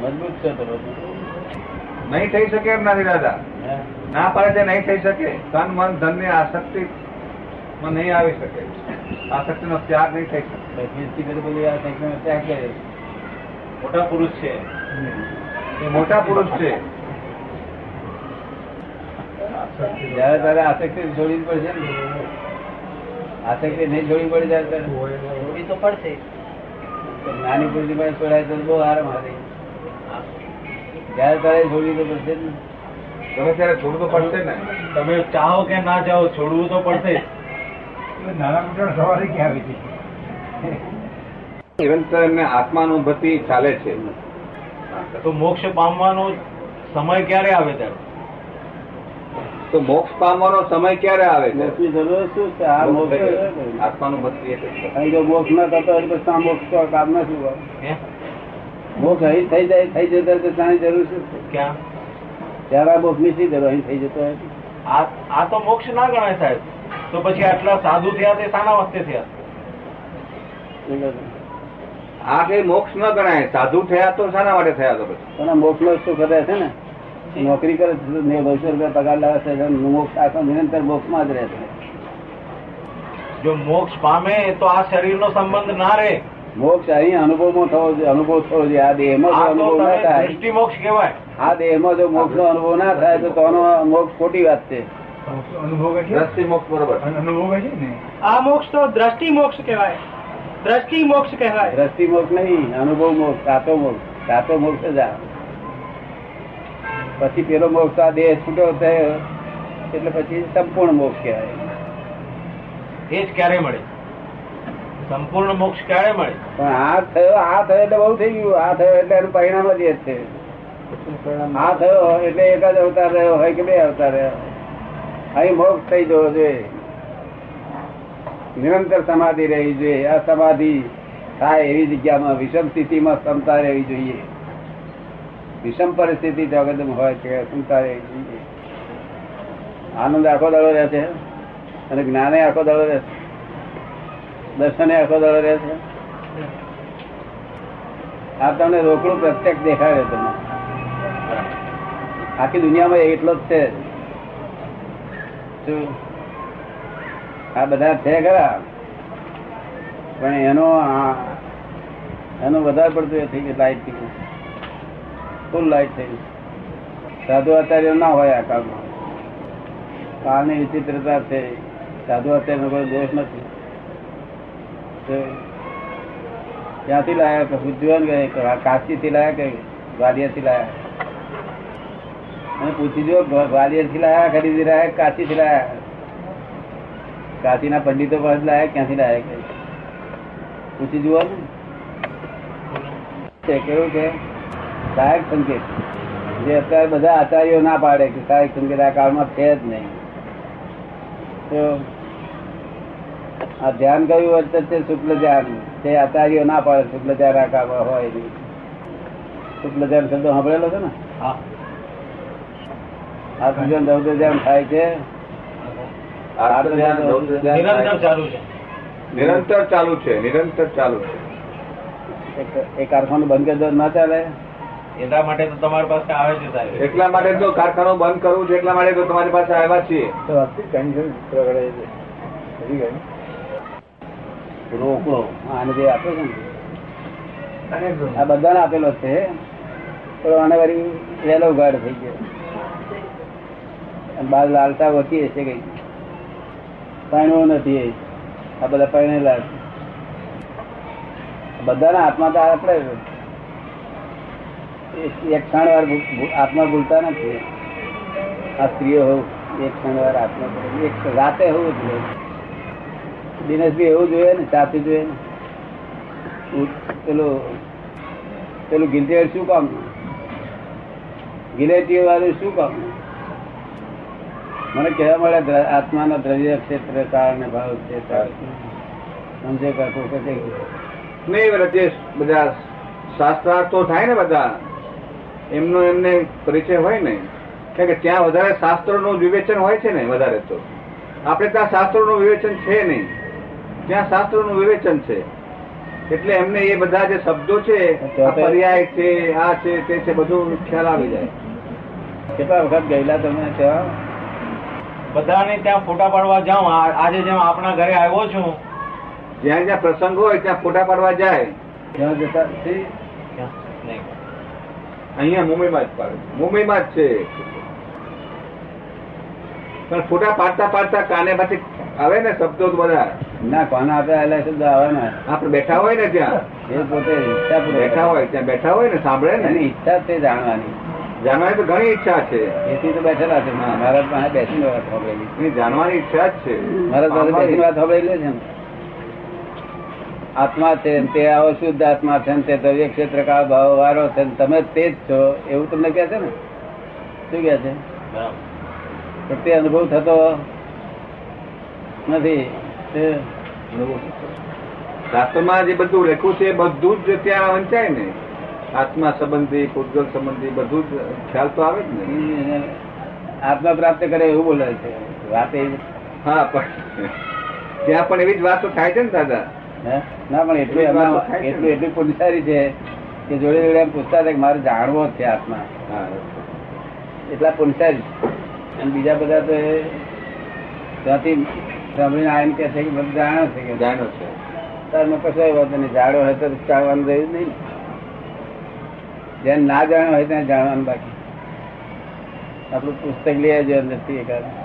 મજબૂત 0.01 0.31
છો 0.31 0.49
તમે 0.49 2.17
નહીં 2.17 2.31
થઈ 2.31 2.47
શકે 2.47 2.69
એમ 2.69 2.83
નથી 2.83 3.03
દાદા. 3.03 3.39
ના 4.13 4.29
પાડે 4.29 4.49
તે 4.49 4.63
નહીં 4.63 4.85
થઈ 4.85 4.99
શકે. 4.99 5.29
તન 5.51 5.67
મન 5.67 5.91
ધનની 5.95 6.25
આસક્તિ 6.25 6.85
માં 7.81 7.93
નહીં 7.93 8.15
આવી 8.17 8.35
શકે. 8.39 8.61
આસક્તિનો 9.31 9.77
ત્યાગ 9.87 10.13
નહીં 10.15 10.27
થઈ 10.31 10.41
શકે. 10.41 10.85
સ્થિતિ 11.07 11.21
બધી 11.29 11.63
ત્યાગ 12.23 12.43
કરે 12.49 12.69
મોટા 13.81 14.05
પુરુષ 14.11 14.35
છે. 14.41 14.53
એ 15.83 15.89
મોટા 15.95 16.21
પુરુષ 16.27 16.51
છે. 16.59 16.71
જયારે 20.15 20.37
તારે 20.45 20.61
આસક્તિ 20.61 21.01
જોડી 21.17 21.41
પડશે 21.47 21.71
ને 21.79 21.89
આસક્તિ 23.47 23.87
નહીં 23.87 24.07
જોડી 24.09 24.29
પડે 24.29 24.47
ત્યારે 24.47 24.69
તારે. 24.71 24.85
થોડી 25.41 25.67
તો 25.71 25.75
પડશે. 25.75 26.13
નાની 27.43 27.67
પુરુષની 27.67 27.99
પાસે 27.99 28.13
છોડાય 28.21 28.43
તો 28.43 28.55
બહુ 28.65 28.79
આરામ 28.87 29.07
આવે 29.15 29.31
જયારે 31.17 31.37
તારે 31.45 31.63
જોડી 31.75 31.95
તો 31.99 32.03
પડશે 32.11 32.33
ને. 32.41 32.51
તમે 33.35 33.53
ત્યારે 33.53 33.75
છોડવું 33.75 33.99
તો 33.99 34.07
પડશે 34.17 34.43
ને. 34.49 34.55
તમે 34.95 35.15
ચાહો 35.33 35.63
કે 35.71 35.81
ના 35.87 36.01
ચાહો 36.01 36.27
છોડવું 36.37 36.69
તો 36.69 36.79
પડશે 36.81 37.15
જ. 38.25 39.75
નિરંતર 41.79 42.23
એમને 42.23 42.43
આત્માનુભૂતિ 42.43 43.37
ચાલે 43.47 43.71
છે 43.73 43.95
તો 45.23 45.31
મોક્ષ 45.31 45.63
પામવાનો 45.73 46.31
સમય 46.93 47.21
ક્યારે 47.21 47.51
આવે 47.51 47.73
ત્યારે 47.73 47.95
તો 49.71 49.79
મોક્ષ 49.81 50.11
પામવાનો 50.19 50.59
સમય 50.69 50.95
ક્યારે 50.95 51.23
આવે 51.23 51.49
છે 51.49 51.55
મોક્ષની 51.55 51.87
જરૂર 51.87 52.27
શું 52.35 52.51
આ 52.65 52.85
મોક્ષ 52.85 53.09
તો 53.09 53.17
છે 53.17 53.27
ને. 53.65 53.79
આત્માનુભૂતિ 53.81 54.51
એટલે 54.51 54.69
જ 54.69 54.73
છે. 54.73 54.95
અહીં 54.95 55.11
જો 55.11 55.23
મોક્ષ 55.23 55.51
ના 55.51 55.67
થતો 55.67 55.93
હોય 55.93 56.07
તો 56.07 56.31
આ 56.31 56.39
મોક્ષ 56.39 56.69
તો 56.71 56.87
કામ 56.91 57.11
ના 57.11 57.21
શું 57.21 57.39
હોય? 57.41 57.95
મોક્ષ 58.99 59.23
અહીં 59.23 59.49
થઈ 59.49 59.67
જાય 59.67 59.87
થઈ 59.87 60.07
જતો 60.07 60.37
તો 60.37 60.49
શાની 60.55 60.77
જરૂર 60.77 61.05
છે 61.05 61.17
ક્યાં 61.51 61.75
ત્યારે 62.69 62.91
આ 62.91 62.99
મોક્ષની 62.99 63.31
જરૂર 63.47 63.67
અહીં 63.67 63.81
થઈ 63.81 63.97
જતો 63.97 64.21
આ 64.87 65.03
આ 65.31 65.45
તો 65.45 65.59
મોક્ષ 65.59 65.93
ના 65.93 66.07
ગણાય 66.07 66.39
સાહેબ 66.39 66.59
તો 67.15 67.23
પછી 67.25 67.47
આટલા 67.49 67.79
સાધુ 67.87 68.15
થયા 68.19 68.35
તે 68.35 68.45
સાના 68.53 68.77
વખતે 68.77 69.03
થયા? 69.09 69.27
આ 72.27 72.43
કઈ 72.47 72.63
મોક્ષ 72.63 72.95
ન 72.95 73.03
ગણાય. 73.17 73.47
સાધુ 73.51 73.83
થયા 73.91 74.15
તો 74.17 74.31
શાના 74.31 74.55
માટે 74.55 74.73
થયા 74.79 74.97
તો 75.01 75.05
પછી. 75.05 75.29
પણ 75.37 75.57
મોક્ષ 75.57 75.81
નો 75.81 75.95
શું 76.05 76.15
કરે 76.15 76.39
છે 76.49 76.55
ને. 76.59 76.69
નોકરી 77.37 77.77
કરે 77.77 77.93
છે 77.93 78.23
ને 78.29 78.41
બસો 78.41 78.67
રૂપિયા 78.71 78.89
પગાર 78.89 79.17
લાવે 79.17 79.39
છે 79.39 79.69
મોક્ષ 79.69 80.17
આખો 80.17 80.39
નિરંતર 80.41 80.81
મોક્ષમાં 80.81 81.27
જ 81.27 81.31
રહે 81.31 81.45
છે. 81.47 81.57
જો 83.43 83.55
મોક્ષ 83.55 83.93
પામે 84.01 84.35
તો 84.59 84.65
આ 84.65 84.83
શરીર 84.83 85.17
નો 85.23 85.29
સંબંધ 85.29 85.77
ના 85.77 85.95
રહે. 85.95 86.13
મોક્ષ 86.57 86.89
અહીં 86.89 87.17
અનુભવમાં 87.21 87.69
થવો 87.69 87.87
જોઈએ 87.93 88.09
અનુભવ 88.09 88.43
થવો 88.49 88.61
જોઈએ. 88.65 88.81
આ 88.81 88.93
દેહમાં 88.93 89.33
જો 89.33 89.43
અનુભવ 89.51 89.81
ના 89.81 89.97
થાય 90.03 90.53
મોક્ષ 90.53 90.77
કહેવાય. 90.83 91.13
આ 91.39 91.53
દેહમાં 91.55 91.97
જો 91.97 92.05
મોક્ષ 92.09 92.35
નો 92.35 92.43
અનુભવ 92.51 92.75
ના 92.75 92.93
થાય 92.93 93.17
તો 93.17 93.29
તોનો 93.29 93.85
મોક્ષ 93.85 94.17
ખોટી 94.17 94.43
વાત 94.43 94.69
છે. 94.69 95.04
દ્રષ્ટિ 95.25 96.43
મોક્ષ 96.43 96.71
બરોબર. 96.71 96.99
આ 98.23 98.39
મોક્ષ 98.39 98.71
તો 98.71 98.87
દ્રષ્ટિ 98.87 99.29
મોક્ષ 99.29 99.57
કહેવાય. 99.65 99.95
દ્રષ્ટિ 100.63 101.03
મોક્ષ 101.03 101.37
કહેવાય. 101.39 101.71
દ્રષ્ટિ 101.71 102.07
મોક્ષ 102.07 102.31
નહીં 102.31 102.75
અનુભવ 102.75 103.11
મોક્ષ 103.11 103.45
સાચો 103.45 103.75
મોક્ષ. 103.75 104.27
સાચો 104.27 104.57
મોક્ષ 104.57 104.85
જ 104.85 104.97
આ. 104.97 105.07
પછી 107.19 107.41
પેલો 107.41 107.69
મોક્ષ 107.69 107.99
આ 107.99 108.09
દેહ 108.09 108.35
છૂટો 108.35 108.71
થયો 108.71 109.19
એટલે 109.93 110.09
પછી 110.09 110.45
સંપૂર્ણ 110.53 110.91
મોક્ષ 110.91 111.23
કહેવાય. 111.23 111.43
એ 113.11 113.25
જ 113.25 113.35
ક્યારે 113.35 113.59
મળે? 113.59 113.77
સંપૂર્ણ 115.09 115.53
મોક્ષ 115.53 115.79
ક્યારે 115.87 116.11
મળે? 116.11 116.31
પણ 116.57 116.65
આ 116.65 116.99
થયો 116.99 117.35
આ 117.35 117.63
થયો 117.63 117.77
એટલે 117.77 117.97
બહુ 117.97 118.15
થઈ 118.15 118.31
ગયું. 118.31 118.61
આ 118.61 118.73
થયો 118.73 118.95
એટલે 118.95 119.15
એનું 119.15 119.33
પરિણામ 119.33 119.73
જ 119.73 119.81
એ 119.81 119.93
જ 119.93 119.95
છે. 119.95 120.17
આ 121.55 121.73
થયો 121.73 122.21
એટલે 122.23 122.43
એક 122.43 122.59
જ 122.59 122.77
અવતાર 122.77 123.09
રહ્યો 123.09 123.35
હોય 123.35 123.53
કે 123.53 123.61
બે 123.61 123.77
અવતાર 123.77 124.11
રહ્યો. 124.11 124.31
અહીં 125.35 125.57
મોક્ષ 125.57 125.89
થઈ 125.89 126.05
જવો 126.05 126.29
જોઈએ. 126.29 126.65
નિરંતર 128.61 129.01
સમાધિ 129.01 129.47
રહેવી 129.47 129.73
જોઈએ. 129.73 130.07
આ 130.07 130.17
સમાધિ 130.25 130.83
થાય 131.39 131.61
એવી 131.61 131.85
જગ્યામાં 131.85 132.37
વિષમ 132.37 132.67
સ્થિતિમાં 132.67 133.23
ક્ષમતા 133.23 133.55
રહેવી 133.55 133.83
જોઈએ. 133.83 134.13
વિષમ 135.63 135.91
પરિસ્થિતિ 135.91 136.45
જગતમાં 136.45 136.97
હોય 136.97 137.13
છે 137.13 137.43
ક્ષમતા 137.43 137.79
રહેવી 137.79 137.99
જોઈએ. 137.99 138.39
આનંદ 139.97 140.27
આખો 140.27 140.49
દળો 140.49 140.71
રહે 140.71 140.87
છે, 140.87 141.03
અને 141.91 142.03
જ્ઞાને 142.03 142.41
આખો 142.41 142.63
દળો 142.63 142.85
રહે 142.85 142.99
છે, 142.99 143.25
દર્શને 144.57 144.95
આખો 145.01 145.19
દળો 145.19 145.41
રહે 145.41 145.57
છે. 145.57 145.95
આ 148.41 148.51
તમને 148.51 148.81
રોકડું 148.81 149.21
પ્રત્યક્ષ 149.21 149.63
દેખાડે 149.63 150.01
તમે 150.01 150.31
આખી 152.39 152.61
દુનિયામાં 152.61 152.97
એટલો 152.97 153.35
જ 153.35 153.37
છે? 153.37 153.94
આ 157.55 157.65
બધા 157.65 157.93
છે 157.93 158.21
ખરા. 158.21 158.59
પણ 160.19 160.33
એનો 160.33 160.65
એનો 162.43 162.61
વધારે 162.61 162.89
પડતું 162.89 163.19
એ 163.19 163.25
થઈ 163.25 163.39
ગયું 163.39 163.57
લાઈટ 163.57 163.85
થઈ 163.85 163.91
ગયું 163.91 164.09
ફૂલ 165.51 165.69
લાઈટ 165.69 165.97
થઈ 165.97 166.17
સાધુ 167.27 167.51
આચાર્ય 167.51 167.93
ના 167.93 168.07
હોય 168.07 168.29
આ 168.29 168.41
કાળમાં. 168.41 168.83
કાળની 170.23 170.57
વિચિત્રતા 170.57 171.19
છે. 171.19 171.41
સાધુ 172.07 172.29
આચાર્યનો 172.29 172.69
કોઈ 172.69 172.85
દોષ 172.85 173.07
નથી. 173.13 173.41
ત્યાંથી 176.85 177.13
લાયા? 177.13 177.43
કે 177.43 177.55
ઉજ્જવન 177.55 178.05
ગયા 178.05 178.55
કાશી 178.55 178.95
થી 178.95 179.09
લાયા 179.09 179.31
કે 179.31 179.49
ગ્વાલિયરથી 179.97 180.41
લાયા? 180.41 180.67
પૂછી 182.71 183.03
જો 183.03 183.17
ગ્વાલિયરથી 183.23 183.99
લાયા, 183.99 184.27
ખરીદી 184.27 184.63
રહ્યા 184.63 184.93
કાશી 184.97 185.25
થી 185.25 185.35
લાયા? 185.35 185.65
કાશી 187.43 187.69
ના 187.69 187.79
પંડિતો 187.79 188.17
પાસે 188.17 188.45
લાયા, 188.45 188.71
ક્યાંથી 188.73 188.95
લાયા 188.95 189.41
પૂછી 190.79 190.99
જુઓ 190.99 191.21
ને. 191.23 191.35
કેવું 193.59 193.89
કે 193.93 194.05
સહાયક 194.95 195.21
સંકેત, 195.31 195.63
જે 196.45 196.53
અત્યારે 196.55 196.87
બધા 196.87 197.15
આચાર્યો 197.15 197.61
ના 197.61 197.77
પાડે 197.77 198.05
કે 198.07 198.19
સહાયક 198.27 198.51
સંકેત, 198.55 198.79
આ 198.79 198.89
કાળમાં 198.89 199.27
છે 199.35 199.49
જ 199.55 199.57
નહીં. 199.65 199.89
તો 201.49 201.61
આ 203.63 203.71
ધ્યાન 203.71 204.03
કયું 204.05 204.31
વર્ત 204.33 204.55
છે 204.71 204.77
શુક્લ 204.87 205.09
ધ્યાન, 205.15 205.47
તે 205.83 205.89
આચાર્યો 205.97 206.45
ના 206.45 206.61
પાડે, 206.61 206.83
શુક્લ 206.83 207.09
ધ્યાન 207.13 207.37
આ 207.37 207.45
કાળમાં 207.45 207.83
હોય 207.91 208.09
નહીં. 208.15 208.31
શુક્લ 209.61 209.81
ધ્યાન 209.87 210.07
શબ્દ 210.07 210.25
સાંભળેલો 210.27 210.67
છે 210.69 210.79
ને? 210.85 210.91
હા. 211.21 211.35
આ 213.41 213.51
પૂજન 213.51 213.85
ધ્યાન 214.17 214.39
થાય 214.43 214.63
છે 214.63 214.95
ધ્યાન 217.41 217.97
ચાલુ 217.97 218.27
છે. 218.27 218.37
નિરંતર 219.15 219.65
ચાલુ 219.65 219.95
છે 219.95 220.21
નિરંતર 220.21 220.65
ચાલુ 220.65 220.99
છે. 220.99 221.25
એક- 222.41 222.81
એક 222.81 222.89
કારખાનું 222.89 223.27
બંધ 223.27 223.45
કરી 223.45 223.55
દો 223.55 223.69
તો 223.69 223.75
ના 223.75 223.89
ચાલે? 223.89 224.25
એટલા 224.99 225.21
માટે 225.21 225.45
તો 225.45 225.55
તમારી 225.55 225.87
પાસે 225.87 226.13
આવે 226.13 226.35
છે 226.35 226.53
સાહેબ. 226.53 226.75
એટલા 226.75 227.07
માટે 227.07 227.33
તો 227.33 227.51
કારખાનું 227.51 227.97
બંધ 227.97 228.21
કરવું 228.21 228.47
છે 228.47 228.55
એટલા 228.55 228.73
માટે 228.73 228.91
તો 228.91 229.05
તમારી 229.05 229.29
પાસે 229.29 229.53
આવ્યા 229.53 229.81
છીએ? 229.81 230.13
રોકડો. 234.73 235.33
આને 235.53 235.73
જે 235.73 235.89
આપે 235.89 236.11
છે 236.11 236.21
ને 236.21 238.17
આ 238.17 238.23
બધાને 238.23 238.59
આપેલો 238.59 238.91
છે. 238.91 239.27
પણ 240.23 240.31
આને 240.31 240.57
વળી 240.57 240.99
વહેલો 241.25 241.47
ઉઘાડ 241.47 241.71
થઈ 241.71 241.89
ગયો. 241.89 242.24
બાર 244.29 244.47
લાલતા 244.49 244.89
વકી 244.89 245.25
હશે 245.25 245.43
કઈ 245.43 245.61
પાણો 247.09 247.45
નથી 247.45 247.93
આ 248.63 248.67
બધા 248.67 248.85
પરણેલા 248.85 249.37
બધાના 251.65 251.99
હાથમાં 251.99 252.33
તો 252.33 252.39
આપણે 252.39 252.75
એક 255.33 255.43
ક્ષણ 255.51 255.65
વાર 255.65 255.85
આત્મા 256.35 256.65
ભૂલતા 256.65 257.01
નથી. 257.01 257.39
આ 258.59 258.65
સ્ત્રીઓ 258.65 259.01
હોવ 259.05 259.19
એક 259.63 259.71
ક્ષણ 259.71 259.95
વાર 259.95 260.15
આત્મા. 260.15 260.47
એક 260.83 261.17
રાતે 261.17 261.49
હોવું 261.49 261.73
જોઈએ. 261.81 262.01
દિનેશભાઈ 263.47 263.85
એવું 263.85 264.09
જોઈએ 264.09 264.33
ને 264.33 264.45
સાથે 264.51 264.79
જોઈએ 264.79 265.03
ને. 265.03 265.13
પેલું 267.05 267.31
પેલું 268.69 268.89
ગિલ્ટેડ 268.89 269.27
શું 269.27 269.47
કામ? 269.47 269.67
ગિલેટીઓ 271.57 272.05
વાળું 272.05 272.31
શું 272.31 272.55
કામ? 272.55 272.71
મને 274.75 274.89
કહેવા 274.89 275.17
મળે 275.17 275.63
આત્માના 275.63 276.17
દ્રવ્ય 276.17 276.55
ક્ષેત્ર 276.55 277.03
કારણે 277.11 277.47
ભાવ 277.47 277.75
છે 277.75 277.99
સમજે 279.43 279.71
કાકો 279.71 280.01
કે? 280.01 280.33
નહીં 281.31 281.71
જે 281.71 281.91
બધા 282.17 282.55
શાસ્ત્રાર્થો 283.17 283.83
થાય 283.83 284.05
ને 284.05 284.13
બધા 284.13 284.55
એમનો 285.51 285.83
એમને 285.83 286.25
પરિચય 286.45 286.75
હોય 286.75 286.99
ને 286.99 287.17
કારણ 287.77 287.87
કે 287.87 287.95
ત્યાં 287.95 288.23
વધારે 288.23 288.53
શાસ્ત્રોનું 288.53 289.19
વિવેચન 289.19 289.59
હોય 289.59 289.77
છે 289.77 289.91
ને 289.91 290.05
વધારે 290.05 290.39
તો. 290.39 290.61
આપણે 291.25 291.47
ત્યાં 291.47 291.69
શાસ્ત્રોનું 291.69 292.19
વિવેચન 292.19 292.53
છે 292.53 292.87
નહીં. 292.87 293.07
ત્યાં 293.87 294.09
શાસ્ત્રોનું 294.09 294.59
વિવેચન 294.59 294.99
છે. 294.99 295.23
એટલે 296.15 296.33
એમને 296.33 296.59
એ 296.59 296.75
બધા 296.75 297.03
જે 297.03 297.19
શબ્દો 297.25 297.61
છે 297.61 298.07
પર્યાય 298.17 298.85
છે 298.85 299.33
આ 299.33 299.53
છે 299.53 299.87
તે 299.87 299.97
છે 299.97 300.13
બધું 300.13 300.69
ખ્યાલ 300.69 300.87
આવી 300.87 301.07
જાય. 301.07 301.27
કેટલા 302.37 302.61
વખત 302.61 302.81
ગયેલા 302.89 303.17
તમે 303.17 303.51
ત્યાં? 303.57 304.04
બધાને 305.15 305.57
ત્યાં 305.57 305.85
ફોટા 305.85 306.09
પાડવા 306.09 306.39
જાઉં. 306.39 306.75
આજે 307.05 307.21
જેમ 307.21 307.37
આપણા 307.37 307.75
ઘરે 307.75 307.93
આવ્યો 307.93 308.27
છું. 308.27 308.53
જ્યાં 309.41 309.65
જ્યાં 309.65 309.81
પ્રસંગ 309.81 310.17
હોય 310.17 310.37
ત્યાં 310.37 310.61
ફોટા 310.61 310.83
પાડવા 310.83 311.11
જાય. 311.11 311.45
ત્યાં 311.91 312.19
જતા 312.19 312.41
અહીંયા 315.17 315.43
મુંબઈમાં 315.43 315.83
જ 315.83 315.87
પાડે. 315.97 316.37
મુંબઈમાં 316.37 316.79
જ 316.79 316.83
છે. 316.83 317.23
પણ 319.89 320.01
ફોટા 320.01 320.31
પાડતા 320.31 320.67
પાડતા 320.67 321.01
કાને 321.01 321.33
પાછી 321.33 321.61
આવે 321.99 322.19
ને 322.19 322.31
શબ્દો 322.33 322.67
બધા. 322.67 323.11
ના 323.43 323.63
કોને 323.63 323.93
આપે 323.93 324.13
એટલે 324.13 324.41
શબ્દ 324.41 324.63
આવે 324.63 324.91
ને? 324.91 325.11
આપણે 325.29 325.49
બેઠા 325.49 325.77
હોય 325.77 325.95
ને 325.95 326.07
ત્યાં. 326.07 326.33
એ 326.73 326.77
પોતે 326.77 327.11
ઈચ્છા 327.11 327.59
બેઠા 327.59 328.05
હોય 328.05 328.25
ત્યાં 328.25 328.45
બેઠા 328.45 328.71
હોય 328.71 328.89
ને 328.89 328.97
સાંભળે 328.97 329.31
એની 329.31 329.53
ને 329.53 329.59
ઈચ્છા 329.59 329.97
તે 329.97 330.19
જાણવાની. 330.19 330.73
જાણવાની 331.25 331.55
તો 331.55 331.63
ઘણી 331.63 331.85
ઈચ્છા 331.85 332.19
છે. 332.19 332.69
એથી 332.71 332.93
તો 332.93 333.01
બેઠેલા 333.01 333.39
છે. 333.39 333.53
મહારાજ 333.53 334.05
પાસે 334.11 334.29
બેસીને 334.29 334.65
વાત 334.65 334.81
સાંભળેલી 334.89 335.51
જાણવાની 335.51 335.93
ઈચ્છા 335.93 336.27
જ 336.27 336.31
છે. 336.31 336.55
મહારાજ 336.89 337.09
પાસે 337.09 337.31
બેસીને 337.31 337.59
વાત 337.59 337.75
સાંભળેલી 337.75 338.17
છે 338.17 338.55
આત્મા 340.35 340.75
છે 340.75 341.13
તે 341.13 341.27
આવો 341.27 341.51
શુદ્ધ 341.51 341.83
આત્મા 341.83 342.19
છે 342.19 342.41
તે 342.41 342.57
દ્રવ્ય 342.57 342.87
ક્ષેત્ર 342.87 343.23
કાળ 343.23 343.45
ભાવ 343.45 343.77
વારો 343.77 344.07
છે 344.07 344.23
તમે 344.37 344.61
તે 344.61 344.89
જ 344.91 344.93
છો. 344.93 345.19
એવું 345.49 345.71
તમને 345.71 345.89
કહે 345.89 346.07
છે 346.07 346.17
ને? 346.17 346.27
શું 347.31 347.41
કહે 347.41 347.57
છે. 347.57 347.71
પણ 349.27 349.35
તે 349.43 349.51
અનુભવ 349.51 349.85
થતો 349.85 350.39
નથી. 352.09 352.49
શાસ્ત્રમાં 355.11 355.65
જે 355.65 355.73
બધું 355.73 356.07
લખ્યું 356.07 356.35
છે 356.35 356.45
એ 356.45 356.51
બધું 356.51 357.05
જ 357.05 357.19
ત્યાં 357.23 357.53
વંચાય 357.53 357.89
ને. 357.89 358.24
આત્મા 358.73 359.11
સંબંધી 359.19 359.67
પૂતગલ 359.67 360.05
સંબંધી 360.13 360.49
બધું 360.49 360.83
જ 360.89 360.93
ખ્યાલ 361.31 361.47
તો 361.47 361.61
આવે 361.61 361.81
જ 361.81 361.87
ને. 361.93 362.61
આત્મા 363.41 363.73
પ્રાપ્ત 363.73 363.99
કરે 363.99 364.25
એવું 364.25 364.45
બોલે 364.45 364.65
છે. 364.65 364.91
વાત 365.31 365.55
એ 365.55 365.69
હા 366.25 366.43
પણ 366.43 366.65
ત્યાં 367.85 368.07
પણ 368.07 368.21
એવી 368.21 368.37
જ 368.37 368.41
વાતો 368.41 368.67
થાય 368.67 368.91
છે 368.91 369.01
ને 369.03 369.09
દાદા? 369.09 369.43
ના 370.31 370.43
પણ 370.43 370.57
એટલું 370.57 370.95
વાતો 370.95 371.35
એટલું 371.43 371.69
એટલું 371.69 371.95
પુનસારી 371.95 372.41
છે 372.41 372.73
કે 373.29 373.37
જોડે 373.37 373.61
જોડે 373.61 373.79
એમ 373.79 373.89
પૂછતા 373.89 374.19
હતા 374.19 374.31
કે 374.31 374.37
મારે 374.37 374.59
જાણવો 374.59 375.07
જ 375.07 375.11
છે 375.11 375.25
આત્મા. 375.25 375.63
એટલા 377.31 377.51
પુનસારી 377.51 378.03
અને 378.81 378.91
બીજા 378.91 379.13
બધા 379.13 379.39
તો 379.39 379.53
એ 379.53 379.83
ત્યાંથી 381.03 381.47
સાંભળીને 381.97 382.29
આવીને 382.29 382.53
કહે 382.53 382.67
છે 382.67 382.83
કે 382.83 382.89
બધું 382.89 383.13
જાણ્યો 383.13 383.47
છે 383.47 383.61
કે 383.61 383.77
જાણ્યો 383.77 384.05
છે. 384.05 384.25
તારમાં 384.91 385.21
કશો 385.21 385.41
વાંધો 385.55 385.77
નહીં. 385.77 385.93
જાણ્યો 385.93 386.23
હોય 386.23 386.33
તો 386.33 386.49
ચાલવાનું 386.67 387.07
રહ્યું 387.07 387.33
નહીં. 387.33 387.51
જેને 389.45 389.63
ના 389.65 389.85
જાણવા 389.85 390.15
હોય 390.15 390.27
ત્યાં 390.27 390.47
જાણવાનું 390.47 390.85
બાકી. 390.85 391.15
આપણું 392.71 393.01
પુસ્તક 393.01 393.27
લઈ 393.37 393.51
આવજો 393.51 393.81
નથી 393.81 394.19
એકાદ 394.19 394.64